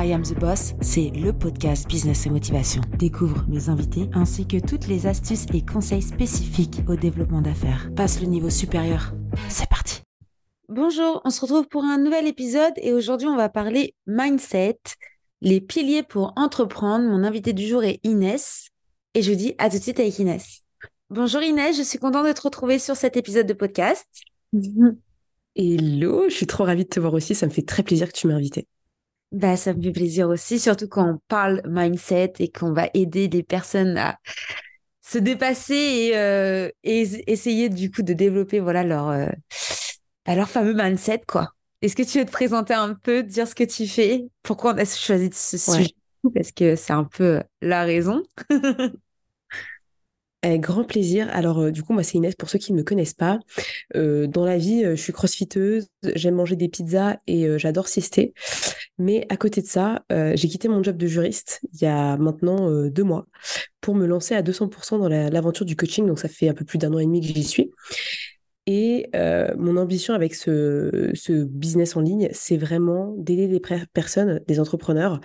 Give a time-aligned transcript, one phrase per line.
[0.00, 2.82] I Am the Boss, c'est le podcast Business et Motivation.
[3.00, 7.90] Découvre mes invités ainsi que toutes les astuces et conseils spécifiques au développement d'affaires.
[7.96, 9.12] Passe le niveau supérieur.
[9.48, 10.02] C'est parti.
[10.68, 14.78] Bonjour, on se retrouve pour un nouvel épisode et aujourd'hui on va parler mindset,
[15.40, 17.04] les piliers pour entreprendre.
[17.04, 18.68] Mon invité du jour est Inès
[19.14, 20.60] et je vous dis à tout de suite avec Inès.
[21.10, 24.06] Bonjour Inès, je suis contente de te retrouver sur cet épisode de podcast.
[25.56, 28.16] Hello, je suis trop ravie de te voir aussi, ça me fait très plaisir que
[28.16, 28.68] tu m'aies invitée.
[29.30, 33.28] Bah, ça me fait plaisir aussi, surtout quand on parle mindset et qu'on va aider
[33.28, 34.18] des personnes à
[35.02, 39.26] se dépasser et, euh, essayer du coup de développer voilà leur, euh,
[40.26, 41.48] bah, leur fameux mindset quoi.
[41.82, 44.78] Est-ce que tu veux te présenter un peu, dire ce que tu fais, pourquoi on
[44.78, 45.94] a choisi ce sujet?
[46.34, 48.22] Parce que c'est un peu la raison.
[50.42, 51.28] Avec grand plaisir.
[51.32, 53.40] Alors, euh, du coup, moi, c'est Inès, pour ceux qui ne me connaissent pas.
[53.96, 58.34] Euh, dans la vie, euh, je suis crossfiteuse, j'aime manger des pizzas et j'adore siester.
[58.98, 62.70] Mais à côté de ça, j'ai quitté mon job de juriste il y a maintenant
[62.88, 63.26] deux mois
[63.80, 66.06] pour me lancer à 200% dans l'aventure du coaching.
[66.06, 67.70] Donc, ça fait un peu plus d'un an et demi que j'y suis.
[68.66, 69.08] Et
[69.56, 73.60] mon ambition avec ce, ce business en ligne, c'est vraiment d'aider des
[73.92, 75.20] personnes, des entrepreneurs,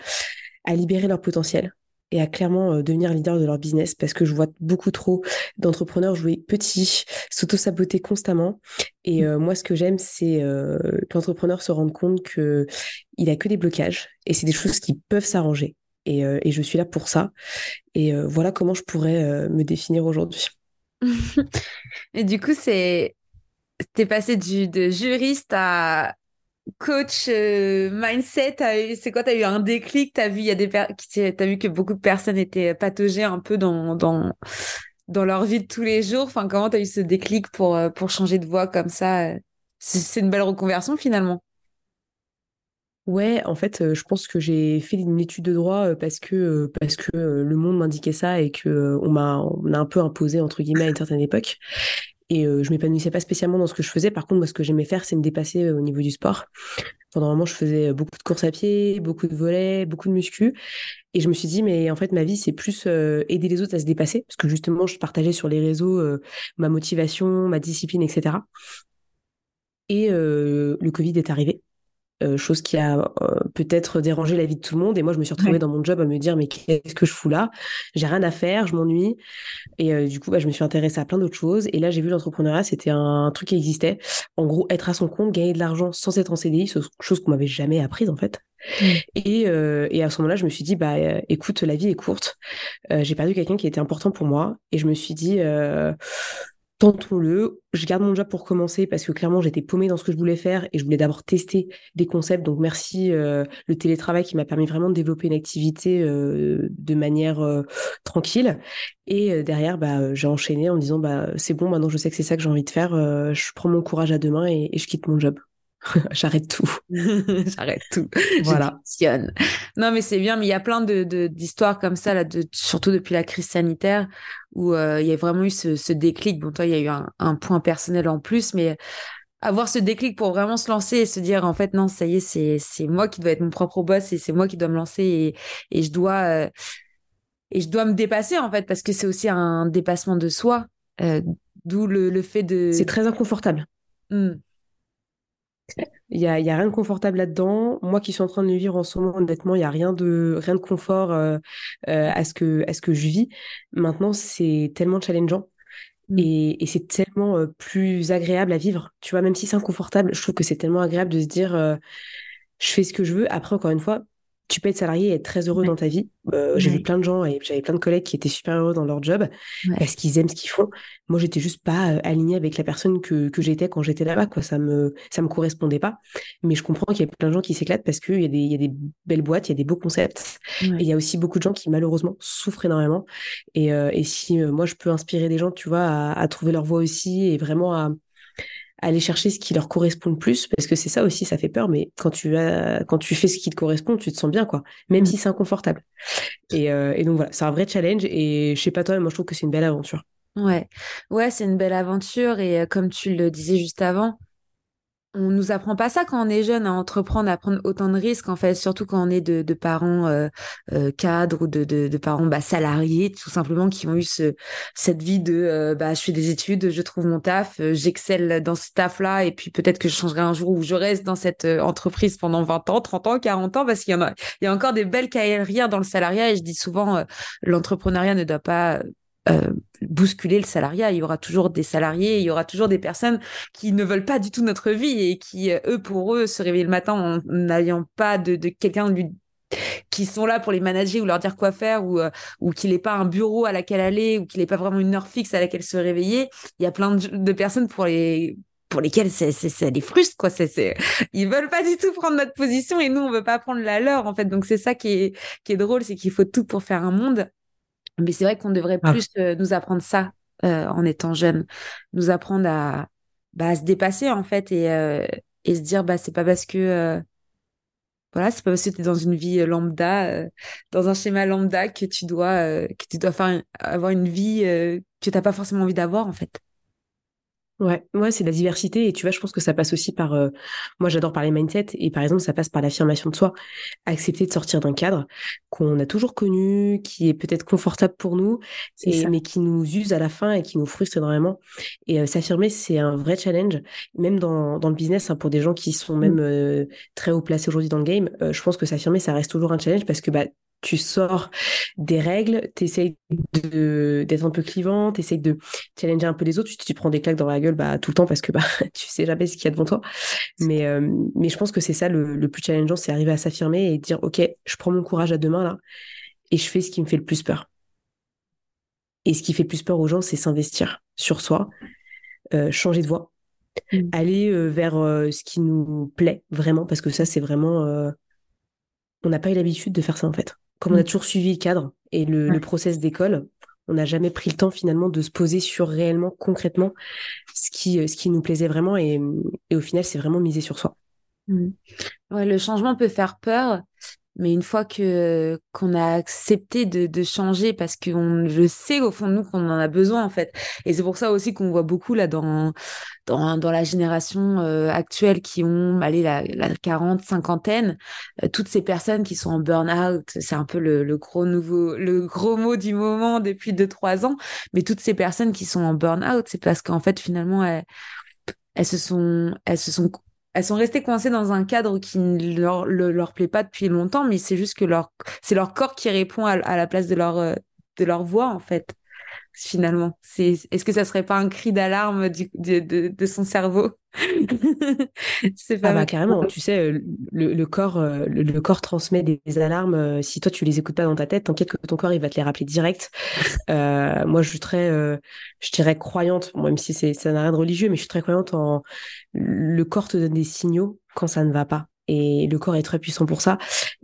[0.66, 1.73] à libérer leur potentiel,
[2.14, 5.23] et à clairement euh, devenir leader de leur business parce que je vois beaucoup trop
[5.58, 8.61] d'entrepreneurs jouer petit, s'auto-saboter constamment.
[9.03, 10.78] Et euh, moi, ce que j'aime, c'est euh,
[11.09, 12.67] que l'entrepreneur se rende compte que
[13.17, 15.75] il a que des blocages et c'est des choses qui peuvent s'arranger.
[16.06, 17.31] Et, et, je suis là pour ça.
[17.95, 20.50] Et voilà comment je pourrais me définir aujourd'hui.
[22.14, 23.16] et du coup, c'est
[23.94, 26.14] t'es passé du, de juriste à
[26.78, 28.58] coach euh, mindset,
[28.95, 30.14] c'est quoi T'as eu un déclic?
[30.14, 33.39] T'as vu il y a des t'as vu que beaucoup de personnes étaient pataugées un
[33.39, 34.33] peu dans dans
[35.08, 36.23] dans leur vie de tous les jours.
[36.23, 39.34] Enfin, comment t'as eu ce déclic pour euh, pour changer de voie comme ça
[39.80, 41.44] C'est une belle reconversion finalement.
[43.06, 46.72] Ouais, en fait, euh, je pense que j'ai fait une étude de droit parce que
[46.80, 50.39] parce que le monde m'indiquait ça et que on m'a on a un peu imposé
[50.39, 51.58] entre guillemets à une certaine époque.
[52.29, 54.11] Et euh, je m'épanouissais pas spécialement dans ce que je faisais.
[54.11, 56.45] Par contre, moi, ce que j'aimais faire, c'est me dépasser euh, au niveau du sport.
[57.13, 60.07] Pendant un moment, je faisais euh, beaucoup de courses à pied, beaucoup de volets, beaucoup
[60.07, 60.53] de muscu.
[61.13, 63.75] Et je me suis dit, mais en fait, ma vie, c'est plus aider les autres
[63.75, 64.25] à se dépasser.
[64.28, 66.01] Parce que justement, je partageais sur les réseaux
[66.57, 68.38] ma motivation, ma discipline, etc.
[69.90, 71.61] Et le Covid est arrivé.
[72.22, 74.97] Euh, chose qui a euh, peut-être dérangé la vie de tout le monde.
[74.97, 77.06] Et moi, je me suis retrouvée dans mon job à me dire, mais qu'est-ce que
[77.06, 77.50] je fous là?
[77.96, 79.18] J'ai rien à faire, je m'ennuie.
[79.78, 81.68] Et euh, du coup, bah, je me suis intéressée à plein d'autres choses.
[81.73, 83.97] Et là, j'ai vu l'entrepreneuriat, c'était un, truc qui existait.
[84.38, 86.72] En gros, être à son compte, gagner de l'argent sans être en CDI,
[87.02, 88.40] chose qu'on m'avait jamais apprise en fait.
[89.16, 90.96] Et, et, à ce moment-là, je me suis dit, bah,
[91.28, 92.38] écoute, la vie est courte.
[92.90, 94.56] j'ai perdu quelqu'un qui était important pour moi.
[94.72, 95.40] Et je me suis dit,
[96.79, 97.61] tentons-le.
[97.73, 100.17] Je garde mon job pour commencer parce que clairement j'étais paumée dans ce que je
[100.17, 102.44] voulais faire et je voulais d'abord tester des concepts.
[102.44, 106.95] Donc merci euh, le télétravail qui m'a permis vraiment de développer une activité euh, de
[106.95, 107.63] manière euh,
[108.03, 108.59] tranquille.
[109.07, 112.16] Et derrière, bah, j'ai enchaîné en me disant bah c'est bon, maintenant je sais que
[112.16, 112.91] c'est ça que j'ai envie de faire.
[113.34, 115.40] je prends mon courage à deux mains et je quitte mon job.
[116.11, 116.69] J'arrête tout.
[116.89, 118.09] J'arrête tout.
[118.44, 118.79] Voilà.
[119.77, 122.44] Non, mais c'est bien, mais il y a plein de, d'histoires comme ça, là, de,
[122.51, 124.07] surtout depuis la crise sanitaire,
[124.53, 126.39] où euh, il y a vraiment eu ce, déclic.
[126.39, 128.77] Bon, toi, il y a eu un, point personnel en plus, mais
[129.41, 132.16] avoir ce déclic pour vraiment se lancer et se dire, en fait, non, ça y
[132.16, 134.69] est, c'est, c'est moi qui dois être mon propre boss et c'est moi qui dois
[134.69, 135.35] me lancer et,
[135.72, 136.45] et je dois.
[136.45, 136.49] Euh,
[137.55, 140.66] et je dois me dépasser, en fait, parce que c'est aussi un dépassement de soi.
[141.01, 141.22] Euh,
[141.66, 142.72] d'où le, le, fait de.
[142.73, 143.67] C'est très inconfortable.
[144.09, 144.31] Mmh.
[146.09, 147.79] Il y a, y a rien de confortable là-dedans.
[147.81, 149.69] Moi qui suis en train de le vivre en ce moment, honnêtement, il y a
[149.69, 151.38] rien de rien de confort euh,
[151.88, 153.29] euh, à ce que à ce que je vis.
[153.72, 155.50] Maintenant, c'est tellement challengeant.
[156.09, 156.19] Mm.
[156.19, 158.91] Et, et c'est tellement euh, plus agréable à vivre.
[159.02, 161.52] Tu vois, même si c'est inconfortable, je trouve que c'est tellement agréable de se dire,
[162.59, 163.31] je fais ce que je veux.
[163.34, 164.03] Après, encore une fois,
[164.53, 166.09] tu peux être salarié et être très heureux dans ta vie.
[166.31, 168.75] Euh, j'ai vu plein de gens et j'avais plein de collègues qui étaient super heureux
[168.75, 169.28] dans leur job
[169.80, 170.69] parce qu'ils aiment ce qu'ils font.
[171.08, 174.28] Moi, j'étais juste pas euh, alignée avec la personne que, que j'étais quand j'étais là-bas.
[174.28, 175.97] Quoi, ça me ça me correspondait pas.
[176.44, 178.28] Mais je comprends qu'il y a plein de gens qui s'éclatent parce qu'il y a
[178.28, 178.72] des y a des
[179.08, 180.40] belles boîtes, il y a des beaux concepts.
[180.61, 183.06] Et il y a aussi beaucoup de gens qui malheureusement souffrent énormément.
[183.56, 186.52] Et, euh, et si moi je peux inspirer des gens, tu vois, à, à trouver
[186.52, 187.90] leur voie aussi et vraiment à
[188.84, 191.50] aller chercher ce qui leur correspond le plus parce que c'est ça aussi ça fait
[191.50, 194.30] peur mais quand tu as quand tu fais ce qui te correspond tu te sens
[194.30, 194.64] bien quoi.
[194.90, 195.08] Même mm.
[195.08, 195.84] si c'est inconfortable.
[196.52, 199.02] Et, euh, et donc voilà c'est un vrai challenge et je sais pas toi mais
[199.02, 200.03] moi je trouve que c'est une belle aventure.
[200.35, 200.68] Ouais.
[201.09, 204.18] Ouais c'est une belle aventure et euh, comme tu le disais juste avant
[205.15, 207.99] on nous apprend pas ça quand on est jeune à entreprendre, à prendre autant de
[207.99, 210.27] risques en fait, surtout quand on est de, parents euh,
[210.71, 214.33] euh, cadres ou de, de, parents bah, salariés, tout simplement qui ont eu ce,
[214.73, 218.55] cette vie de euh, bah je fais des études, je trouve mon taf, j'excelle dans
[218.55, 221.15] ce taf là et puis peut-être que je changerai un jour où je reste dans
[221.15, 224.47] cette entreprise pendant 20 ans, 30 ans, 40 ans parce qu'il y en a y
[224.47, 227.05] a encore des belles carrières dans le salariat et je dis souvent
[227.43, 228.81] l'entrepreneuriat ne doit pas
[229.29, 230.91] euh, bousculer le salariat.
[230.91, 233.20] Il y aura toujours des salariés, il y aura toujours des personnes
[233.53, 236.43] qui ne veulent pas du tout notre vie et qui, euh, eux, pour eux, se
[236.43, 238.93] réveillent le matin en n'ayant pas de, de quelqu'un
[239.90, 242.09] qui sont là pour les manager ou leur dire quoi faire ou, euh,
[242.40, 244.96] ou qu'il n'ait pas un bureau à laquelle aller ou qu'il n'ait pas vraiment une
[244.96, 246.29] heure fixe à laquelle se réveiller.
[246.59, 248.37] Il y a plein de, personnes pour les
[248.70, 250.75] pour lesquelles c'est, ça les frustre quoi c'est, c'est
[251.14, 253.79] ils veulent pas du tout prendre notre position et nous on veut pas prendre la
[253.79, 256.43] leur en fait donc c'est ça qui est qui est drôle c'est qu'il faut tout
[256.43, 257.29] pour faire un monde
[258.00, 258.91] mais c'est vrai qu'on devrait ah.
[258.91, 260.12] plus euh, nous apprendre ça
[260.43, 261.45] euh, en étant jeune,
[261.93, 262.88] nous apprendre à,
[263.34, 265.05] bah, à se dépasser en fait et, euh,
[265.45, 267.01] et se dire bah c'est pas parce que
[268.13, 270.25] voilà c'est pas parce que tu es dans une vie lambda,
[270.72, 275.10] dans un schéma lambda que tu dois que tu dois faire avoir une vie que
[275.10, 276.39] t'as pas forcément envie d'avoir en fait.
[277.60, 280.13] Ouais, ouais, c'est la diversité et tu vois, je pense que ça passe aussi par.
[280.13, 280.29] Euh,
[280.79, 283.34] moi, j'adore parler mindset et par exemple, ça passe par l'affirmation de soi,
[283.86, 285.08] accepter de sortir d'un cadre
[285.50, 288.39] qu'on a toujours connu, qui est peut-être confortable pour nous,
[288.84, 291.39] et, mais qui nous use à la fin et qui nous frustre énormément.
[291.86, 293.62] Et euh, s'affirmer, c'est un vrai challenge,
[293.96, 296.20] même dans, dans le business, hein, pour des gens qui sont même mmh.
[296.20, 296.65] euh,
[296.96, 298.10] très haut placés aujourd'hui dans le game.
[298.20, 300.25] je pense que s'affirmer, ça reste toujours un challenge parce que bah
[300.63, 301.29] tu sors
[301.77, 302.98] des règles, tu essayes
[303.33, 305.38] d'être un peu clivant, tu essayes de
[305.79, 307.91] challenger un peu les autres, tu, tu prends des claques dans la gueule bah, tout
[307.91, 308.41] le temps parce que bah,
[308.74, 309.81] tu sais jamais ce qu'il y a devant toi.
[310.39, 313.74] Mais, euh, mais je pense que c'est ça le, plus challengeant, c'est arriver à s'affirmer
[313.74, 315.57] et dire, OK, je prends mon courage à deux mains là
[316.31, 317.50] et je fais ce qui me fait le plus peur.
[319.05, 321.50] Et ce qui fait le plus peur aux gens, c'est s'investir sur soi,
[322.33, 323.12] euh, changer de voie,
[323.74, 323.89] mmh.
[323.91, 327.91] aller euh, vers ce qui nous plaît vraiment, parce que ça, c'est vraiment...
[329.03, 330.86] on n'a pas eu l'habitude de faire ça en fait comme on a mm.
[330.86, 333.27] toujours suivi le cadre et le, process d'école,
[333.67, 336.74] on n'a jamais pris le temps finalement de se poser sur réellement, concrètement,
[337.33, 338.77] ce qui, euh, ce qui nous plaisait vraiment.
[338.77, 338.98] Et,
[339.53, 340.77] au final, c'est vraiment miser sur soi.
[341.27, 341.50] Mm.
[342.12, 343.62] Ouais, le changement peut faire peur,
[344.15, 348.91] mais une fois que qu'on a accepté de, de changer parce qu'on je sais au
[348.91, 350.31] fond de nous qu'on en a besoin en fait.
[350.65, 352.53] Et c'est pour ça aussi qu'on voit beaucoup là dans
[353.07, 357.77] dans, dans la génération euh, actuelle qui ont allé la, la 40 cinquantaine
[358.24, 360.03] euh, toutes ces personnes qui sont en burn-out.
[360.19, 364.05] C'est un peu le, le, gros nouveau le gros mot du moment depuis deux trois
[364.05, 364.15] ans.
[364.53, 367.63] Mais toutes ces personnes qui sont en burn-out c'est parce qu'en fait finalement elles,
[368.55, 369.89] elles se sont elles se sont
[370.34, 374.18] elles sont restées coincées dans un cadre qui ne leur, plaît pas depuis longtemps, mais
[374.18, 374.91] c'est juste que leur,
[375.22, 377.36] c'est leur corps qui répond à, la place de leur, euh,
[377.77, 378.74] de leur voix, en fait,
[379.33, 379.98] finalement.
[380.01, 383.71] C'est, est-ce que ça serait pas un cri d'alarme de, de, de, son cerveau?
[385.36, 386.25] C'est pas ah bah, carrément.
[386.25, 386.79] Tu sais, euh,
[387.12, 390.01] le, le corps, euh, le, corps transmet des, alarmes.
[390.01, 392.10] Si toi tu les écoutes pas dans ta tête, t'inquiète que ton corps il va
[392.10, 392.91] te les rappeler direct.
[393.48, 397.69] moi, je suis très, je dirais croyante, même si c'est ça n'a rien de religieux,
[397.69, 398.63] mais je suis très croyante en
[399.13, 401.67] le corps te donne des signaux quand ça ne va pas.
[401.88, 403.38] Et le corps est très puissant pour ça.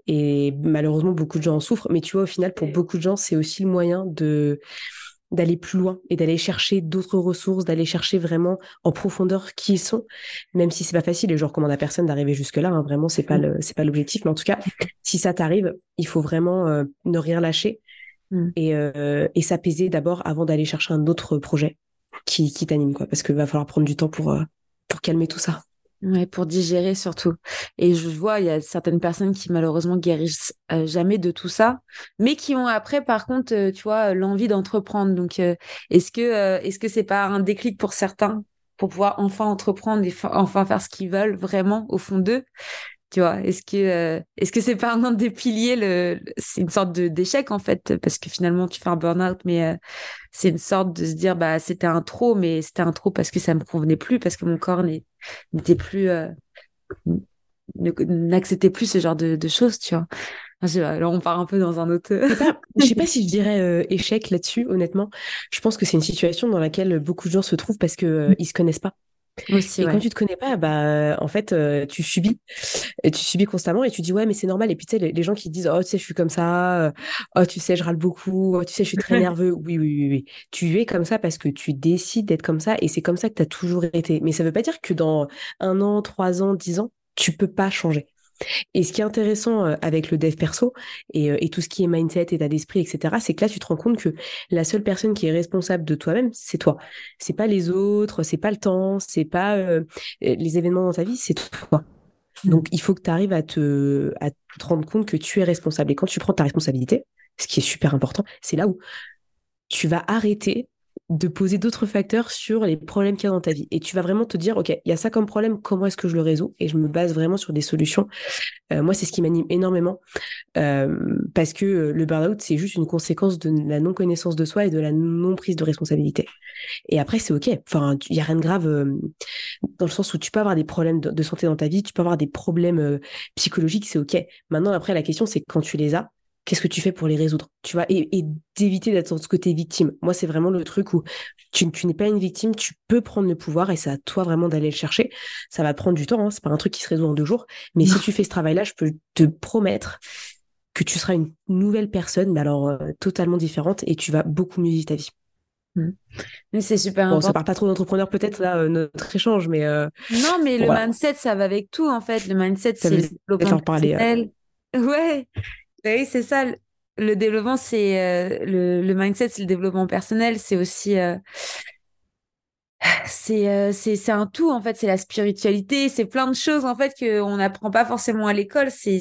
[0.08, 1.88] Et malheureusement, beaucoup de gens en souffrent.
[1.92, 4.60] Mais tu vois, au final, pour beaucoup de gens, c'est aussi le moyen de
[5.32, 9.80] d'aller plus loin et d'aller chercher d'autres ressources, d'aller chercher vraiment en profondeur qui ils
[9.80, 10.06] sont,
[10.54, 12.70] même si c'est pas facile et je recommande à personne d'arriver jusque là.
[12.70, 13.42] Hein, vraiment, c'est pas mm.
[13.42, 14.60] le c'est pas l'objectif, mais en tout cas,
[15.04, 17.80] si ça t'arrive, il faut vraiment euh, ne rien lâcher
[18.32, 18.50] mm.
[18.56, 21.78] et, euh, et s'apaiser d'abord avant d'aller chercher un autre projet
[22.26, 24.44] qui qui t'anime quoi, parce qu'il va falloir prendre du temps pour euh,
[24.88, 25.62] pour calmer tout ça.
[26.02, 27.34] Ouais, pour digérer surtout.
[27.78, 31.50] Et je vois, il y a certaines personnes qui malheureusement guérissent euh, jamais de tout
[31.50, 31.82] ça,
[32.20, 35.14] mais qui ont après, par contre, euh, tu vois, l'envie d'entreprendre.
[35.14, 35.56] Donc, euh,
[35.90, 36.22] est-ce que
[36.64, 38.44] est-ce que c'est pas un déclic pour certains
[38.78, 42.46] pour pouvoir enfin entreprendre et enfin faire ce qu'ils veulent vraiment au fond d'eux?
[43.12, 46.70] Tu vois, est-ce que euh, est-ce que c'est pas un des piliers le, c'est une
[46.70, 49.76] sorte de d'échec en fait parce que finalement tu fais un burn-out mais euh,
[50.32, 53.32] c'est une sorte de se dire bah c'était un trop mais c'était un trop parce
[53.32, 56.28] que ça me convenait plus parce que mon corps n'était plus euh,
[57.76, 60.08] n'acceptait plus ce genre de, de choses, tu vois.
[60.86, 62.14] Alors on part un peu dans un autre.
[62.78, 65.10] je sais pas si je dirais échec là-dessus, honnêtement.
[65.52, 68.36] Je pense que c'est une situation dans laquelle beaucoup de gens se trouvent parce que
[68.38, 68.94] ils se connaissent pas
[69.48, 72.40] et quand tu te connais pas, bah en fait euh, tu subis,
[73.04, 74.72] et tu subis constamment et tu dis ouais mais c'est normal.
[74.72, 76.86] Et puis tu sais les, gens qui disent oh tu sais je suis comme ça,
[76.86, 76.92] euh,
[77.36, 79.52] oh tu sais je râle beaucoup, oh, tu sais je suis très nerveux.
[79.52, 82.76] Oui, oui oui oui Tu es comme ça parce que tu décides d'être comme ça
[82.82, 84.20] et c'est comme ça que tu as toujours été.
[84.22, 85.28] Mais ça veut pas dire que dans
[85.60, 88.08] un an, trois ans, dix ans tu peux pas changer.
[88.74, 90.74] Et ce qui est intéressant euh, avec le dev perso
[91.14, 93.60] et, euh, et tout ce qui est mindset, état d'esprit, etc., c'est que là, tu
[93.60, 94.14] te rends compte que
[94.52, 96.78] la seule personne qui est responsable de toi-même, c'est toi.
[97.18, 99.84] C'est pas les autres, c'est pas le temps, c'est pas euh,
[100.22, 101.84] les événements dans ta vie, c'est toi.
[102.44, 102.50] Mmh.
[102.50, 105.44] Donc, il faut que tu arrives à te, à te rendre compte que tu es
[105.44, 105.92] responsable.
[105.92, 107.06] Et quand tu prends ta responsabilité,
[107.38, 108.80] ce qui est super important, c'est là où
[109.70, 110.68] tu vas arrêter
[111.10, 113.68] de poser d'autres facteurs sur les problèmes qu'il y a dans ta vie.
[113.72, 115.98] Et tu vas vraiment te dire, OK, il y a ça comme problème, comment est-ce
[115.98, 118.08] que je le résous Et je me base vraiment sur des solutions.
[118.72, 120.00] Euh, moi, c'est ce qui m'anime énormément
[120.58, 121.00] euh,
[121.34, 124.70] parce que euh, le burn-out, c'est juste une conséquence de la non-connaissance de soi et
[124.70, 126.28] de la non-prise de responsabilité.
[126.90, 127.50] Et après, c'est OK.
[127.68, 128.66] Enfin, il n'y a rien de grave
[129.80, 131.82] dans le sens où tu peux avoir des problèmes de, de, santé dans ta vie,
[131.82, 133.00] tu peux avoir des problèmes
[133.36, 134.16] psychologiques, c'est OK.
[134.52, 136.12] Maintenant, après, la question, c'est quand tu les as,
[136.50, 138.26] qu'est-ce que tu fais pour les résoudre Tu vois, et,
[138.58, 139.92] d'éviter d'être dans ce côté victime.
[140.02, 141.04] Moi, c'est vraiment le truc où
[141.52, 144.50] tu, n'es pas une victime, tu peux prendre le pouvoir et c'est à toi vraiment
[144.50, 145.12] d'aller le chercher.
[145.52, 147.24] Ça va prendre du temps, hein, c'est pas un truc qui se résout en deux
[147.24, 147.46] jours.
[147.76, 150.00] Mais si tu fais ce travail-là, je peux te promettre
[150.74, 154.60] que tu seras une nouvelle personne, mais alors euh, totalement différente et tu vas beaucoup
[154.60, 155.10] mieux vivre ta vie.
[155.76, 155.90] Mmh.
[156.54, 157.28] Mais c'est super bon, important.
[157.28, 160.68] Ça parle pas trop d'entrepreneurs peut-être là euh, notre échange, mais euh, non, mais le
[160.68, 162.26] mindset ça va avec tout en fait.
[162.26, 164.32] Le mindset c'est le développement parler.
[164.76, 165.28] Ouais,
[165.86, 166.46] oui, c'est ça.
[166.98, 170.40] Le développement, c'est euh, le, mindset, c'est le développement personnel.
[170.40, 171.16] C'est aussi euh,
[173.30, 174.78] euh, c'est un tout en fait.
[174.78, 175.90] C'est la spiritualité.
[175.90, 178.72] C'est plein de choses en fait qu'on n'apprend pas forcément à l'école.
[178.72, 179.00] C'est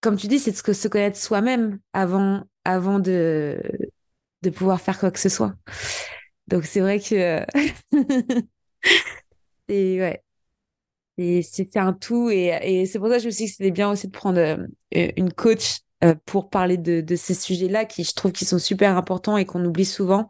[0.00, 3.60] comme tu dis, c'est de se connaître soi-même avant avant de
[4.42, 5.54] de pouvoir faire quoi que ce soit.
[6.48, 7.44] Donc c'est vrai que
[9.68, 10.22] c'est ouais
[11.18, 12.30] et c'était un tout.
[12.30, 14.12] Et, et c'est pour ça que je me suis dit que c'était bien aussi de
[14.12, 14.56] prendre euh,
[14.90, 18.96] une coach euh, pour parler de, de ces sujets-là qui, je trouve, qui sont super
[18.96, 20.28] importants et qu'on oublie souvent.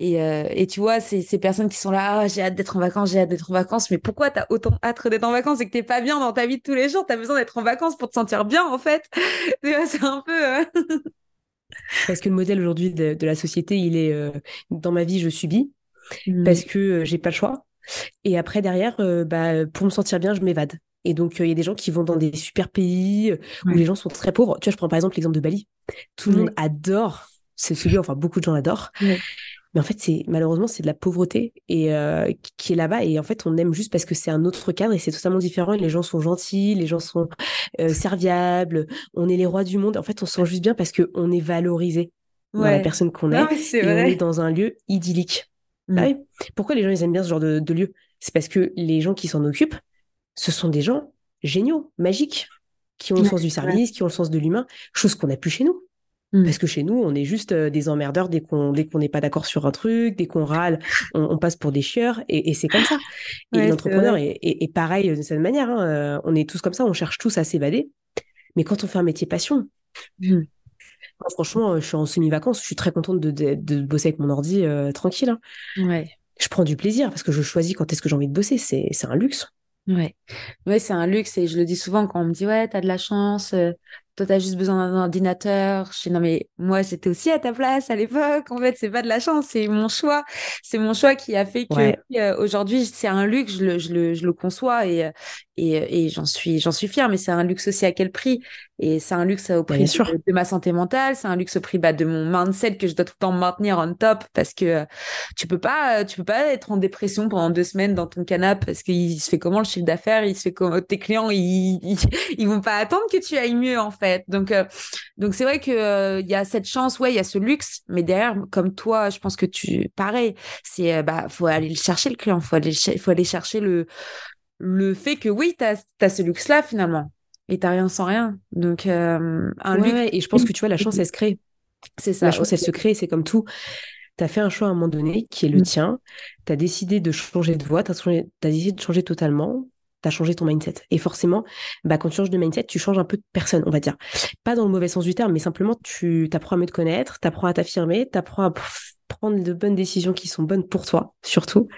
[0.00, 2.80] Et, euh, et tu vois, ces personnes qui sont là, ah, j'ai hâte d'être en
[2.80, 3.90] vacances, j'ai hâte d'être en vacances.
[3.90, 6.46] Mais pourquoi t'as autant hâte d'être en vacances et que t'es pas bien dans ta
[6.46, 7.04] vie de tous les jours?
[7.06, 9.04] T'as besoin d'être en vacances pour te sentir bien, en fait.
[9.62, 10.66] c'est un peu.
[12.06, 14.32] parce que le modèle aujourd'hui de, de, la société, il est
[14.70, 15.70] dans ma vie, je subis
[16.26, 16.44] mmh.
[16.44, 17.66] parce que j'ai pas le choix.
[18.24, 20.74] Et après, derrière, euh, bah, pour me sentir bien, je m'évade.
[21.04, 23.36] Et donc, euh, il y a des gens qui vont dans des super pays euh,
[23.66, 24.58] où les gens sont très pauvres.
[24.60, 25.66] Tu vois, je prends par exemple l'exemple de Bali.
[26.16, 27.26] Tout le monde adore.
[27.56, 28.90] C'est celui, enfin, beaucoup de gens l'adorent.
[29.72, 31.90] Mais en fait, c'est malheureusement, c'est de la pauvreté et
[32.56, 33.04] qui est là-bas.
[33.04, 35.38] Et en fait, on aime juste parce que c'est un autre cadre et c'est totalement
[35.38, 35.72] différent.
[35.74, 37.28] Et les gens sont gentils, les gens sont
[37.88, 38.86] serviables.
[39.14, 39.96] On est les rois du monde.
[39.96, 42.10] En fait, on se sent juste bien parce qu'on est valorisé
[42.52, 43.36] dans la personne qu'on est.
[43.78, 45.49] et on est dans un lieu idyllique.
[45.96, 46.24] Ah mm.
[46.54, 47.92] Pourquoi les gens ils aiment bien ce genre de, lieu?
[48.18, 49.76] C'est parce que les gens qui s'en occupent,
[50.34, 52.48] ce sont des gens géniaux, magiques,
[52.98, 55.36] qui ont le sens du service, qui ont le sens de l'humain, chose qu'on n'a
[55.36, 55.82] plus chez nous.
[56.32, 56.44] Mm.
[56.44, 59.08] Parce que chez nous, on est juste euh, des emmerdeurs dès qu'on dès qu'on n'est
[59.08, 60.78] pas d'accord sur un truc, dès qu'on râle,
[61.14, 62.98] on, passe pour des chieurs et, c'est comme ça.
[63.54, 65.68] Et l'entrepreneur est, pareil de cette manière.
[65.70, 65.86] Hein.
[65.86, 67.90] Euh, on est tous comme ça, on cherche tous à s'évader.
[68.54, 69.68] Mais quand on fait un métier passion,
[71.28, 74.92] franchement, je suis en semi-vacances, je suis très contente de, bosser avec mon ordi euh,
[74.92, 75.30] tranquille.
[75.30, 75.40] Hein.
[75.76, 76.10] Ouais.
[76.38, 78.56] Je prends du plaisir parce que je choisis quand est-ce que j'ai envie de bosser.
[78.56, 79.48] C'est un luxe.
[79.86, 80.14] Ouais.
[80.66, 82.80] ouais, c'est un luxe et je le dis souvent quand on me dit ouais, t'as
[82.80, 83.72] de la chance, euh,
[84.14, 85.90] toi t'as juste besoin d'un ordinateur.
[85.92, 88.50] Je dis non mais moi j'étais aussi à ta place à l'époque.
[88.50, 90.24] En fait, c'est pas de la chance, c'est mon choix.
[90.62, 93.92] C'est mon choix qui a fait que euh, aujourd'hui c'est un luxe, je le, je
[93.92, 95.10] le, je le conçois et
[95.56, 97.08] et, et j'en suis j'en suis fière.
[97.08, 98.42] Mais c'est un luxe aussi à quel prix?
[98.82, 101.78] Et c'est un luxe au prix de, ma santé mentale, c'est un luxe au prix
[101.78, 104.64] bah, de mon mindset que je dois tout le temps maintenir on top parce que
[104.64, 104.84] euh,
[105.36, 108.66] tu peux pas tu peux pas être en dépression pendant deux semaines dans ton canapé
[108.66, 111.78] parce qu'il se fait comment le chiffre d'affaires, il se fait comment tes clients ils,
[111.82, 111.98] ils,
[112.38, 114.24] ils vont pas attendre que tu ailles mieux en fait.
[114.28, 114.64] Donc, euh,
[115.16, 117.38] donc c'est vrai que il euh, y a cette chance, ouais, il y a ce
[117.38, 120.34] luxe, mais derrière, comme toi, je pense que tu, pareil,
[120.64, 123.86] c'est, euh, bah, faut aller le chercher le client, faut aller, faut aller chercher le,
[124.58, 127.10] le fait que oui, tu as, ce luxe-là finalement,
[127.50, 128.38] et t'as rien sans rien.
[128.52, 130.10] Donc, un luxe.
[130.12, 131.38] et je pense que tu vois, la chance, elle se crée.
[131.98, 132.26] C'est ça.
[132.26, 133.44] La chance, elle se crée, c'est comme tout.
[134.16, 135.62] Tu as fait un choix à un moment donné qui est le mm.
[135.62, 136.00] tien.
[136.46, 139.66] Tu as décidé de changer de voie, tu as, as, décidé de changer totalement
[140.02, 140.74] tu as changé ton mindset.
[140.90, 141.44] Et forcément,
[141.84, 143.96] bah, quand tu changes de mindset, tu changes un peu de personne, on va dire.
[144.44, 147.20] Pas dans le mauvais sens du terme, mais simplement, tu apprends à mieux te connaître,
[147.20, 148.54] tu apprends à t'affirmer, tu apprends à
[149.08, 151.68] prendre de bonnes décisions qui sont bonnes pour toi, surtout.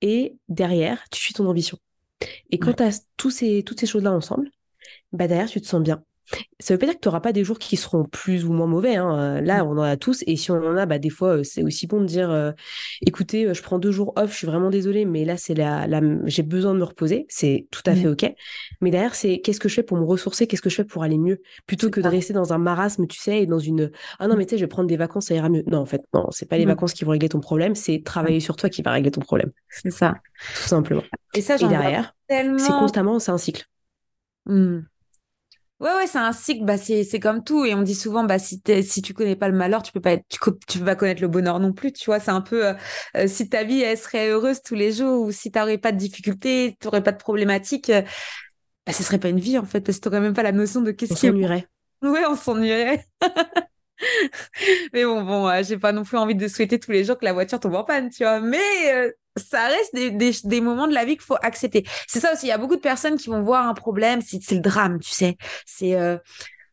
[0.00, 1.78] Et derrière, tu suis ton ambition.
[2.50, 4.50] Et quand tu as tous ces, toutes ces choses-là ensemble,
[5.12, 6.02] bah derrière, tu te sens bien.
[6.60, 8.66] Ça veut pas dire que tu n'auras pas des jours qui seront plus ou moins
[8.66, 8.96] mauvais.
[8.96, 9.18] Hein.
[9.18, 10.22] Euh, là, on en a tous.
[10.26, 12.52] Et si on en a, bah, des fois, euh, c'est aussi bon de dire euh,
[13.04, 16.00] écoutez, je prends deux jours off, je suis vraiment désolée, mais là, c'est la, la...
[16.26, 17.26] j'ai besoin de me reposer.
[17.28, 18.12] C'est tout à fait mmh.
[18.12, 18.34] OK.
[18.80, 20.46] Mais derrière, c'est qu'est-ce que je fais pour me ressourcer?
[20.46, 21.40] Qu'est-ce que je fais pour aller mieux?
[21.66, 24.46] Plutôt que de rester dans un marasme, tu sais, et dans une ah non, mais
[24.46, 25.64] tu sais, je vais prendre des vacances, ça ira mieux.
[25.66, 28.40] Non, en fait, non, c'est pas les vacances qui vont régler ton problème, c'est travailler
[28.40, 29.50] sur toi qui va régler ton problème.
[29.68, 30.14] C'est ça.
[30.54, 31.02] Tout simplement.
[31.34, 33.64] Et ça, et derrière, c'est constamment, c'est un cycle.
[35.80, 37.64] Ouais, ouais, c'est un cycle, bah, c'est, c'est comme tout.
[37.64, 40.12] Et on dit souvent, bah, si, si tu connais pas le malheur, tu peux pas
[40.12, 41.90] être, tu, tu, peux pas connaître le bonheur non plus.
[41.92, 42.74] Tu vois, c'est un peu, euh,
[43.16, 45.96] euh, si ta vie, elle serait heureuse tous les jours, ou si t'aurais pas de
[45.96, 48.02] difficultés, t'aurais pas de problématiques, euh,
[48.86, 50.82] bah, ce serait pas une vie, en fait, parce que t'aurais même pas la notion
[50.82, 51.66] de qu'est-ce qui s'ennuierait.
[52.02, 53.06] Ouais, on s'ennuierait.
[54.92, 57.32] Mais bon, bon, j'ai pas non plus envie de souhaiter tous les jours que la
[57.32, 58.40] voiture tombe en panne, tu vois.
[58.40, 61.84] Mais ça reste des, des, des, moments de la vie qu'il faut accepter.
[62.06, 64.52] C'est ça aussi, il y a beaucoup de personnes qui vont voir un problème, c'est
[64.52, 65.36] le drame, tu sais.
[65.66, 66.16] C'est euh,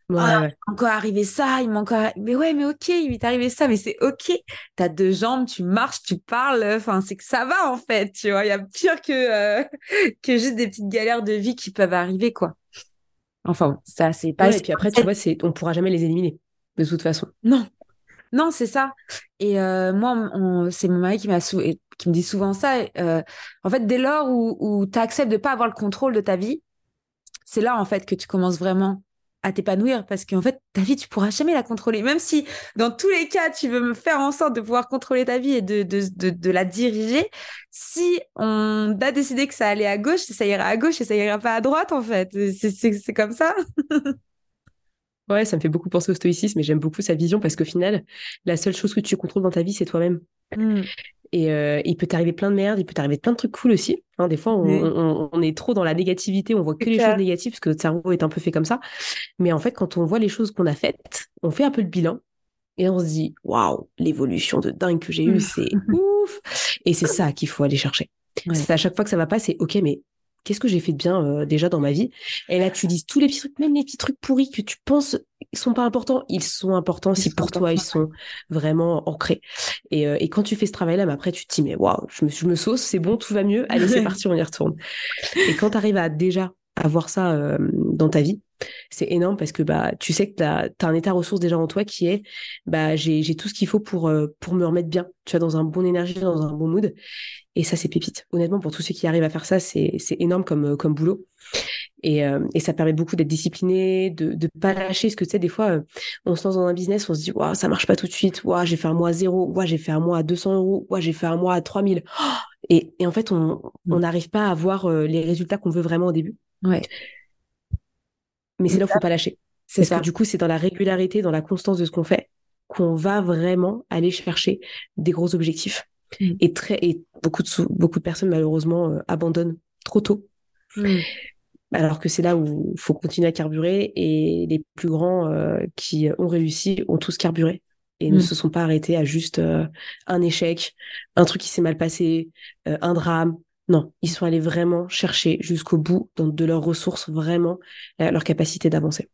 [0.10, 3.50] ouais, ah, encore arrivé ça, il m'a encore mais ouais, mais OK, il m'est arrivé
[3.50, 4.26] ça, mais c'est OK.
[4.26, 8.12] Tu as deux jambes, tu marches, tu parles, enfin c'est que ça va en fait,
[8.12, 9.64] tu vois, il y a pire que euh,
[10.24, 12.56] que juste des petites galères de vie qui peuvent arriver quoi.
[13.46, 16.38] Enfin, ça c'est pas et puis après tu vois, c'est on pourra jamais les éliminer
[16.78, 17.28] de toute façon.
[17.44, 17.66] Non.
[18.34, 18.94] Non, c'est ça.
[19.40, 21.30] Et euh, moi, c'est mon mari qui
[21.98, 22.86] qui me dit souvent ça.
[22.98, 23.22] Euh,
[23.64, 26.62] en fait, dès lors où, tu acceptes de pas avoir le contrôle de ta vie,
[27.46, 29.02] c'est là en fait que tu commences vraiment
[29.44, 32.02] à t'épanouir parce qu'en fait, ta vie, tu pourras jamais la contrôler.
[32.04, 35.26] Même si dans tous les cas, tu veux me faire en sorte de pouvoir contrôler
[35.26, 37.30] ta vie et de, de la diriger,
[37.72, 41.16] si on a décidé que ça allait à gauche, ça ira à gauche et ça
[41.16, 42.30] ira pas à droite en fait.
[42.52, 43.56] C'est comme ça.
[45.30, 47.66] Ouais, ça me fait beaucoup penser au stoïcisme et j'aime beaucoup sa vision parce qu'au
[47.66, 48.04] final,
[48.46, 50.22] la seule chose que tu contrôles dans ta vie, c'est toi-même.
[50.56, 50.82] Mmh.
[51.34, 53.72] Et euh, il peut t'arriver plein de merde, il peut t'arriver plein de trucs cool
[53.72, 54.04] aussi.
[54.18, 57.52] Hein, des fois, on, est trop dans la négativité, on voit que les choses négatives
[57.52, 58.80] parce que notre cerveau est un peu fait comme ça.
[59.40, 61.82] Mais en fait, quand on voit les choses qu'on a faites, on fait un peu
[61.82, 62.20] le bilan
[62.78, 66.40] et on se dit waouh, l'évolution de dingue que j'ai eue, c'est ouf.
[66.86, 68.10] Et c'est ça qu'il faut aller chercher.
[68.54, 70.02] C'est à chaque fois que ça va pas, c'est ok, mais
[70.48, 72.10] qu'est-ce que j'ai fait de bien euh, déjà dans ma vie?
[72.48, 74.78] Et là, tu dis tous les petits trucs, même les petits trucs pourris que tu
[74.86, 75.18] penses
[75.54, 78.10] ils sont pas importants, ils sont importants si pour toi ils sont
[78.50, 79.42] vraiment ancrés.
[79.92, 82.06] Et, euh, et, quand tu fais ce travail-là, mais après tu te dis mais waouh,
[82.10, 84.42] je me, je me sauce, c'est bon, tout va mieux, allez c'est parti, on y
[84.42, 84.76] retourne.
[85.36, 88.42] Et quand tu arrives à déjà avoir ça euh, dans ta vie,
[88.90, 91.68] c'est énorme parce que bah tu sais que tu as, un état ressource déjà en
[91.68, 92.24] toi qui est
[92.66, 95.64] bah j'ai tout ce qu'il faut pour pour me remettre bien, tu vois dans un
[95.64, 96.94] bon énergie, dans un bon mood
[97.58, 98.28] et ça, c'est pépite.
[98.32, 101.26] Honnêtement, pour tous ceux qui arrivent à faire ça, c'est énorme comme, euh, comme boulot.
[102.04, 105.08] Et, euh, et ça permet beaucoup d'être discipliné, de ne pas lâcher.
[105.08, 105.82] Parce que tu sais, des fois, euh,
[106.28, 108.12] on se lance dans un business, on se dit, waouh, ça marche pas tout de
[108.12, 108.44] suite.
[108.44, 109.48] Waouh, j'ai fait un mois à zéro.
[109.48, 110.86] Waouh, j'ai fait un mois à 200 euros.
[110.92, 112.04] Waouh, j'ai fait un mois à 3000.
[112.70, 114.00] et, et en fait, on mmh.
[114.00, 116.36] n'arrive pas à voir les résultats qu'on veut vraiment au début.
[116.64, 116.82] Ouais.
[118.60, 119.38] Mais c'est là qu'il faut pas lâcher.
[119.76, 119.98] Parce ça.
[119.98, 122.30] que du coup, c'est dans la régularité, dans la constance de ce qu'on fait,
[122.68, 124.60] qu'on va vraiment aller chercher
[124.96, 125.88] des gros objectifs.
[126.20, 126.34] Mm.
[126.40, 130.26] Et, très, et beaucoup, de, beaucoup de personnes, malheureusement, euh, abandonnent trop tôt.
[130.76, 131.00] Mm.
[131.74, 133.92] Alors que c'est là où il faut continuer à carburer.
[133.96, 137.62] Et les plus grands euh, qui ont réussi ont tous carburé
[138.00, 138.22] et ne mm.
[138.22, 139.66] se sont pas arrêtés à juste euh,
[140.06, 140.76] un échec,
[141.16, 142.30] un truc qui s'est mal passé,
[142.66, 143.38] un drame.
[143.68, 147.60] Non, ils sont allés vraiment chercher jusqu'au bout dans, de leurs ressources, vraiment
[148.00, 149.10] leur capacité d'avancer.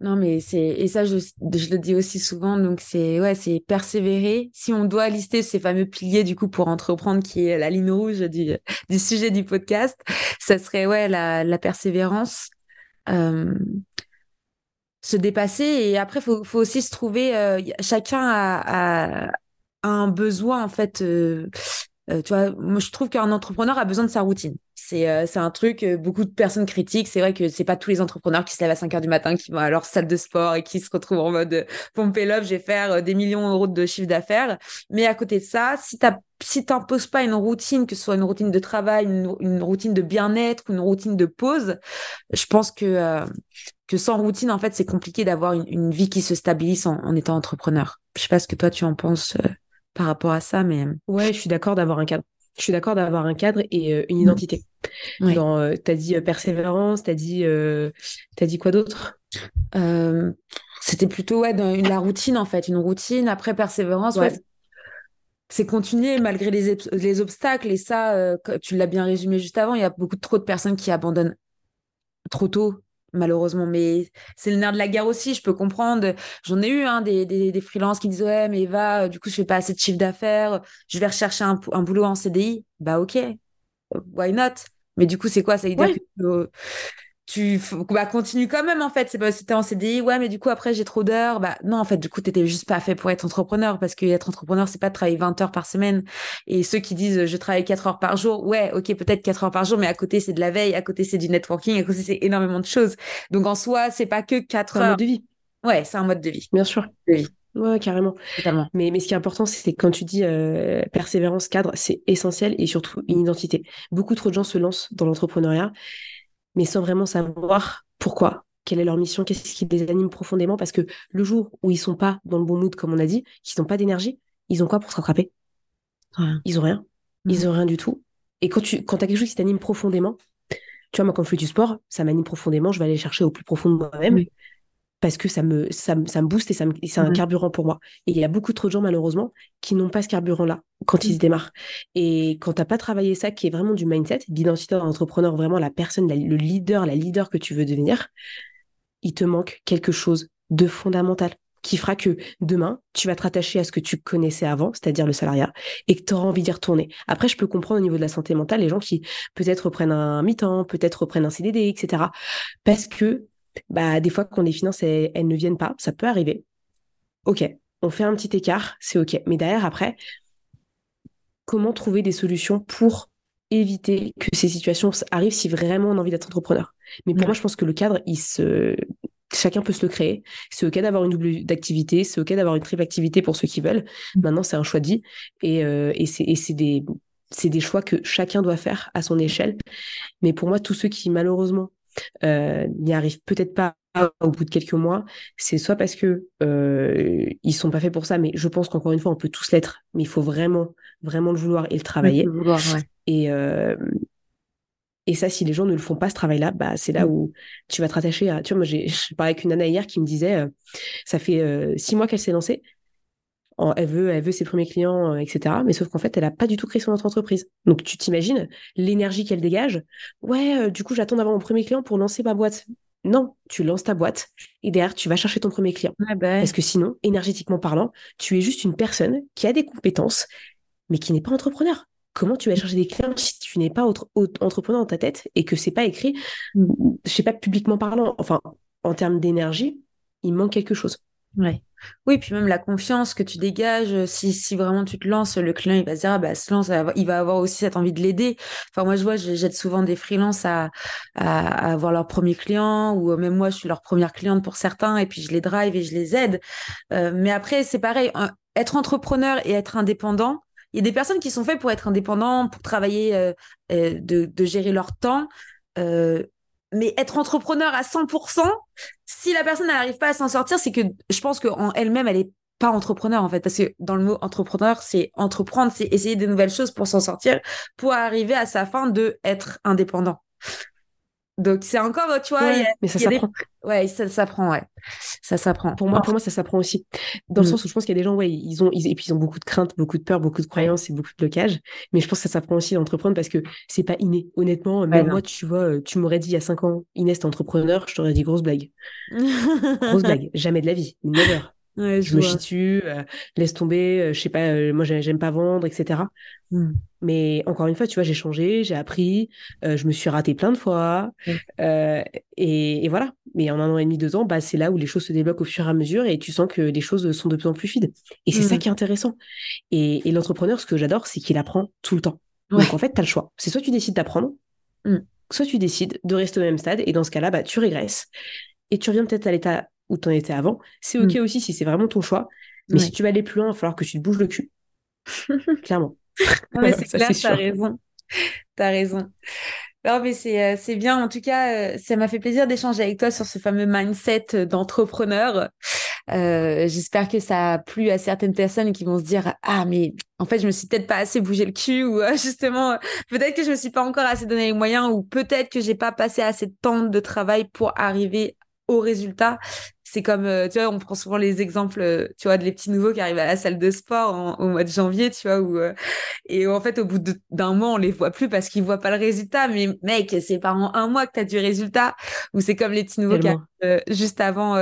[0.00, 3.60] Non, mais c'est et ça je, je, le dis aussi souvent donc c'est ouais c'est
[3.66, 4.50] persévérer.
[4.54, 7.90] Si on doit lister ces fameux piliers du coup pour entreprendre qui est la ligne
[7.90, 8.56] rouge du,
[8.88, 10.00] du sujet du podcast,
[10.38, 12.48] ça serait ouais la, la persévérance,
[13.10, 13.54] euh,
[15.02, 17.36] se dépasser et après faut faut aussi se trouver.
[17.36, 19.32] Euh, chacun a, a,
[19.82, 21.02] un besoin en fait.
[21.02, 21.48] Euh,
[22.10, 24.56] euh, tu vois, moi, je trouve qu'un entrepreneur a besoin de sa routine.
[24.74, 27.08] C'est euh, un truc, euh, beaucoup de personnes critiquent.
[27.08, 29.08] C'est vrai que c'est pas tous les entrepreneurs qui se lèvent à 5 heures du
[29.08, 32.26] matin, qui vont à leur salle de sport et qui se retrouvent en mode pomper
[32.26, 34.58] l'off, je vais faire des millions d'euros de chiffre d'affaires.
[34.90, 36.06] Mais à côté de ça, si tu
[36.42, 40.00] si t'imposes pas une routine, que ce soit une routine de travail, une, routine de
[40.02, 41.76] bien-être, une routine de pause,
[42.32, 43.24] je pense que
[43.86, 47.14] que sans routine, en fait, c'est compliqué d'avoir une, vie qui se stabilise en, en,
[47.16, 48.00] étant entrepreneur.
[48.16, 49.36] Je sais pas ce que toi tu en penses
[49.94, 52.24] par rapport à ça, mais ouais, je suis d'accord d'avoir un cadre.
[52.56, 54.64] Je suis d'accord d'avoir un cadre et euh, une identité.
[55.20, 55.34] Ouais.
[55.34, 57.44] Dans, euh, t'as dit euh, persévérance, t'as dit,
[58.36, 59.18] t'as dit quoi d'autre?
[60.82, 63.28] C'était plutôt ouais, dans la routine en fait, une routine.
[63.28, 64.32] Après persévérance, ouais.
[65.48, 69.74] c'est continuer malgré les, les, obstacles et ça, tu l'as bien résumé juste avant.
[69.74, 71.36] Il y a beaucoup trop de personnes qui abandonnent
[72.30, 72.80] trop tôt
[73.12, 73.66] malheureusement.
[73.66, 76.14] Mais c'est le nerf de la guerre aussi, je peux comprendre.
[76.44, 79.30] J'en ai eu hein, des, des, des freelances qui disent Ouais, mais Eva, du coup,
[79.30, 82.64] je fais pas assez de chiffre d'affaires, je vais rechercher un, un, boulot en CDI.
[82.80, 83.18] Bah, ok,
[84.12, 84.54] why not?
[84.96, 85.58] Mais du coup, c'est quoi?
[85.58, 86.50] Ça veut dire que
[87.30, 89.08] tu bah, continues quand même en fait.
[89.08, 91.38] C'est pas c'était en CDI ouais mais du coup après j'ai trop d'heures.
[91.38, 94.04] Bah non en fait du coup t'étais juste pas fait pour être entrepreneur parce que
[94.06, 96.02] être entrepreneur c'est pas de travailler 20 heures par semaine.
[96.48, 99.50] Et ceux qui disent je travaille 4 heures par jour ouais ok peut-être 4 heures
[99.52, 101.84] par jour mais à côté c'est de la veille à côté c'est du networking à
[101.84, 102.96] côté c'est énormément de choses.
[103.30, 105.24] Donc en soi c'est pas que 4 heures un mode de vie.
[105.62, 106.48] Ouais c'est un mode de vie.
[106.52, 106.86] Bien sûr.
[107.06, 107.14] De
[107.56, 108.14] Ouais, carrément.
[108.36, 108.68] Totalement.
[108.74, 112.54] Mais, mais ce qui est important, c'est quand tu dis euh, persévérance, cadre, c'est essentiel
[112.58, 113.64] et surtout une identité.
[113.90, 115.72] Beaucoup trop de gens se lancent dans l'entrepreneuriat
[116.60, 120.72] mais sans vraiment savoir pourquoi, quelle est leur mission, qu'est-ce qui les anime profondément, parce
[120.72, 123.24] que le jour où ils sont pas dans le bon mood, comme on a dit,
[123.42, 124.18] qu'ils n'ont pas d'énergie,
[124.50, 125.32] ils ont quoi pour se rattraper?
[126.44, 126.84] Ils ont rien.
[127.24, 128.02] Ils ont rien du tout.
[128.42, 130.18] Et quand tu quand as quelque chose qui t'anime profondément,
[130.50, 133.24] tu vois, moi, quand je fais du sport, ça m'anime profondément, je vais aller chercher
[133.24, 134.22] au plus profond de moi-même.
[135.00, 137.78] Parce que ça me, ça, ça me booste et, ça c'est un carburant pour moi.
[138.06, 141.04] Et il y a beaucoup trop de gens, malheureusement, qui n'ont pas ce carburant-là quand
[141.04, 141.52] ils se démarrent.
[141.94, 145.58] Et quand tu n'as pas travaillé ça, qui est vraiment du mindset, d'identité d'entrepreneur, vraiment
[145.58, 148.08] la personne, le leader, la leader que tu veux devenir,
[149.02, 151.30] il te manque quelque chose de fondamental
[151.62, 155.06] qui fera que demain, tu vas te rattacher à ce que tu connaissais avant, c'est-à-dire
[155.06, 155.52] le salariat,
[155.88, 156.88] et que tu auras envie d'y retourner.
[157.06, 159.02] Après, je peux comprendre au niveau de la santé mentale les gens qui
[159.34, 162.04] peut-être reprennent un mi-temps, peut-être reprennent un CDD, etc.
[162.64, 163.26] Parce que
[163.68, 166.44] bah, des fois, quand les finances, elles, ne viennent pas, ça peut arriver.
[167.24, 167.44] OK,
[167.82, 169.20] on fait un petit écart, c'est OK.
[169.26, 169.96] Mais derrière, après,
[171.44, 173.08] comment trouver des solutions pour
[173.50, 176.74] éviter que ces situations arrivent si vraiment on a envie d'être entrepreneur?
[177.06, 178.76] Mais pour moi, je pense que le cadre, il se
[179.32, 180.22] chacun peut se le créer.
[180.50, 183.60] C'est OK d'avoir une double d'activité, c'est OK d'avoir une triple activité pour ceux qui
[183.60, 183.84] veulent.
[184.16, 184.20] Mm.
[184.22, 185.02] Maintenant, c'est un choix de vie
[185.42, 186.82] et, euh, et c'est des,
[187.44, 189.56] des choix que chacun doit faire à son échelle.
[190.22, 191.70] Mais pour moi, tous ceux qui, malheureusement,
[192.22, 193.76] n'y arrivent peut-être pas
[194.20, 195.04] au bout de quelques mois,
[195.36, 198.92] c'est soit parce que euh, ils sont pas faits pour ça, mais je pense qu'encore
[198.92, 201.82] une fois, on peut tous l'être, mais il faut vraiment, vraiment le vouloir et le
[201.82, 202.24] travailler.
[203.06, 203.76] Et, euh,
[205.06, 207.10] et ça, si les gens ne le font pas, ce travail-là, bah, c'est là mm.
[207.10, 207.32] où
[207.68, 208.42] tu vas te rattacher à.
[208.42, 210.48] Tu vois, moi, j'ai parlé avec une nana hier qui me disait euh,
[211.04, 212.62] ça fait euh, six mois qu'elle s'est lancée.
[213.76, 215.56] Elle, veut, elle veut ses premiers clients, euh, etc.
[215.64, 217.48] Mais sauf qu'en fait, elle n'a pas du tout créé son autre entreprise.
[217.66, 219.82] Donc, tu t'imagines l'énergie qu'elle dégage.
[220.22, 222.66] Ouais, du coup, j'attends d'avoir mon premier client pour lancer ma boîte.
[223.04, 224.28] Non, tu lances ta boîte
[224.62, 225.94] et derrière, tu vas chercher ton premier client.
[225.98, 230.26] Bah Parce que sinon, énergétiquement parlant, tu es juste une personne qui a des compétences,
[230.90, 233.84] mais qui n'est pas entrepreneur comment tu vas chercher des clients si tu n'es pas
[233.84, 236.14] entrepreneur dans ta tête et que c'est pas écrit,
[236.54, 236.66] mm.
[237.04, 238.40] je sais pas, publiquement parlant, enfin,
[238.82, 239.80] en termes d'énergie,
[240.22, 240.98] il manque quelque chose.
[241.36, 241.62] Ouais.
[242.06, 245.52] Oui, puis même la confiance que tu dégages, si, si vraiment tu te lances, le
[245.54, 248.00] client il va se dire, ah bah, lance, il va avoir aussi cette envie de
[248.02, 248.36] l'aider.
[248.70, 250.70] Enfin, moi je vois, j'aide souvent des freelances à,
[251.14, 255.06] avoir leur premier client, ou même moi je suis leur première cliente pour certains, et
[255.06, 256.40] puis je les drive et je les aide.
[256.92, 258.12] Euh, mais après, c'est pareil,
[258.56, 261.88] être entrepreneur et être indépendant, il y a des personnes qui sont faites pour être
[261.88, 263.32] indépendants, pour travailler, euh,
[263.72, 265.28] euh, de, gérer leur temps.
[265.78, 266.24] Euh,
[266.72, 268.42] mais être entrepreneur à 100%,
[269.06, 272.16] si la personne n'arrive pas à s'en sortir, c'est que je pense qu'en elle-même, elle
[272.16, 276.16] est pas entrepreneur en fait, parce que dans le mot entrepreneur, c'est entreprendre, c'est essayer
[276.16, 277.40] de nouvelles choses pour s'en sortir,
[277.76, 280.22] pour arriver à sa fin de être indépendant.
[281.40, 283.30] Donc c'est encore, tu vois, mais ça s'apprend.
[283.62, 284.62] Ouais, ça s'apprend, ouais.
[285.22, 285.74] Ça s'apprend.
[285.74, 286.86] Pour moi, pour moi, ça s'apprend aussi.
[287.28, 287.50] Dans le mm.
[287.50, 289.12] sens où je pense qu'il y a des gens, ouais, ils ont, et puis ils
[289.14, 291.58] ont beaucoup de craintes, beaucoup de peur, beaucoup de croyances et beaucoup de blocages.
[291.92, 294.28] Mais je pense que ça s'apprend aussi d'entreprendre parce que c'est pas inné.
[294.36, 297.26] Honnêtement, même moi, tu vois, tu m'aurais dit il y a cinq ans, Inès, t'es
[297.26, 298.70] entrepreneur, je t'aurais dit grosse blague.
[299.10, 300.30] grosse blague.
[300.34, 300.96] Jamais de la vie.
[301.02, 301.40] Never
[301.76, 303.02] je, me chie dessus, euh,
[303.36, 306.02] laisse tomber, euh, je sais pas, euh, moi j'aime pas vendre, etc.
[306.50, 306.72] Hmm.
[307.00, 309.30] Mais encore une fois, tu vois, j'ai changé, j'ai appris,
[309.62, 311.12] je me suis ratée plein de fois,
[311.58, 313.12] et, voilà.
[313.34, 315.12] Mais en un an et demi, deux ans, bah, c'est là où les choses se
[315.12, 317.48] débloquent au fur et à mesure, et tu sens que les choses sont de plus
[317.48, 317.92] en plus fluides.
[318.26, 318.58] Et c'est ça hmm.
[318.58, 319.16] qui est intéressant.
[319.70, 322.20] Et, l'entrepreneur, ce que j'adore, c'est qu'il apprend tout le temps.
[322.50, 323.32] Donc en fait, tu as le choix.
[323.36, 324.32] C'est soit tu décides d'apprendre,
[324.84, 324.98] hmm.
[325.30, 328.08] soit tu décides de rester au même stade, et dans ce cas-là, bah, tu régresses.
[328.72, 330.58] Et tu reviens peut-être à l'état où tu en étais avant.
[330.80, 331.20] C'est OK mm.
[331.20, 332.28] aussi si c'est vraiment ton choix.
[332.70, 334.28] Mais si tu vas aller plus loin, il va falloir que tu te bouges le
[334.28, 334.50] cul.
[335.62, 335.96] Clairement.
[336.16, 337.78] c'est clair, t'as raison.
[338.56, 339.10] T'as raison.
[339.84, 341.02] Non, mais c'est, euh, c'est bien.
[341.02, 344.46] En tout cas, euh, ça m'a fait plaisir d'échanger avec toi sur ce fameux mindset
[344.46, 345.48] d'entrepreneur.
[346.10, 349.94] Euh, j'espère que ça a plu à certaines personnes qui vont se dire ah mais
[350.18, 352.78] en fait je me suis peut-être pas assez bougé le cul ou justement
[353.10, 355.74] peut-être que je me suis pas encore assez donné les moyens ou peut-être que j'ai
[355.74, 358.36] pas passé assez de temps de travail pour arriver
[358.70, 359.38] au résultat
[359.92, 362.52] c'est comme, euh, tu vois, on prend souvent les exemples, euh, tu vois, de les
[362.52, 365.40] petits nouveaux qui arrivent à la salle de sport au mois de janvier, tu vois,
[365.40, 365.72] où, euh,
[366.28, 368.90] et en fait, au bout d'un mois, on les voit plus parce qu'ils voient pas
[368.90, 369.48] le résultat.
[369.48, 371.96] Mais mec, c'est pas en un mois que tu as du résultat.
[372.34, 374.56] Ou c'est comme les petits nouveaux qui arrivent juste avant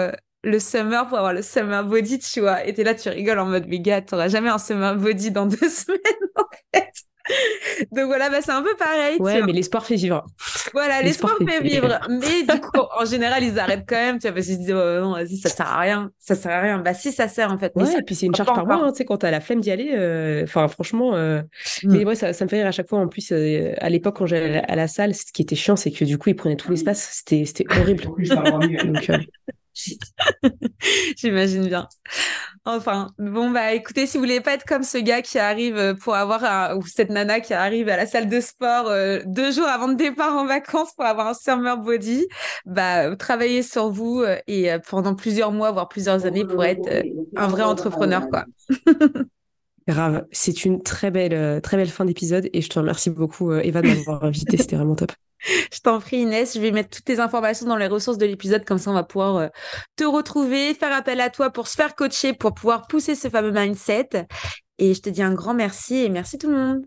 [0.45, 2.65] le summer pour avoir le summer body, tu vois.
[2.65, 5.47] Et t'es là, tu rigoles en mode, mais gars, t'auras jamais un summer body dans
[5.47, 6.01] deux semaines,
[6.37, 6.45] en
[6.75, 6.88] fait.
[7.93, 9.19] Donc voilà, bah, c'est un peu pareil.
[9.21, 10.25] Ouais, mais l'espoir fait vivre.
[10.73, 11.99] Voilà, l'espoir fait vivre.
[12.09, 14.73] Mais du coup, en général, ils arrêtent quand même, tu vois, parce qu'ils se disent,
[14.75, 16.11] oh, non, vas-y, ça sert à rien.
[16.19, 16.79] Ça sert à rien.
[16.79, 17.73] Bah, si, ça sert, en fait.
[17.75, 19.61] Ouais, et puis c'est une charge par mois, hein, tu sais, quand t'as la flemme
[19.61, 19.93] d'y aller.
[19.95, 21.43] Euh, enfin, franchement, euh...
[21.83, 21.93] Mm.
[21.93, 22.99] mais ouais, ça, ça, me fait rire à chaque fois.
[22.99, 25.91] En plus, euh, à l'époque, quand j'allais à la salle, ce qui était chiant, c'est
[25.91, 27.09] que du coup, ils prenaient tout l'espace.
[27.13, 28.05] C'était, c'était horrible.
[28.05, 29.19] Donc, euh,
[31.17, 31.89] J'imagine bien.
[32.65, 35.95] Enfin, bon, bah écoutez, si vous voulez pas être comme ce gars qui arrive euh,
[35.95, 39.53] pour avoir un, ou cette nana qui arrive à la salle de sport euh, deux
[39.53, 42.27] jours avant de départ en vacances pour avoir un summer body,
[42.67, 46.89] bah travaillez sur vous euh, et pendant plusieurs mois, voire plusieurs années pour être
[47.37, 48.45] un vrai entrepreneur, quoi.
[49.89, 53.81] Grave, c'est une très belle, très belle fin d'épisode et je te remercie beaucoup, Eva,
[53.81, 54.57] de m'avoir invité.
[54.59, 55.13] C'était vraiment top.
[55.41, 58.65] Je t'en prie Inès, je vais mettre toutes tes informations dans les ressources de l'épisode,
[58.65, 59.49] comme ça on va pouvoir euh,
[59.97, 63.53] te retrouver, faire appel à toi pour se faire coacher, pour pouvoir pousser ce fameux
[63.53, 64.27] mindset.
[64.79, 66.87] Et je te dis un grand merci et merci tout le monde.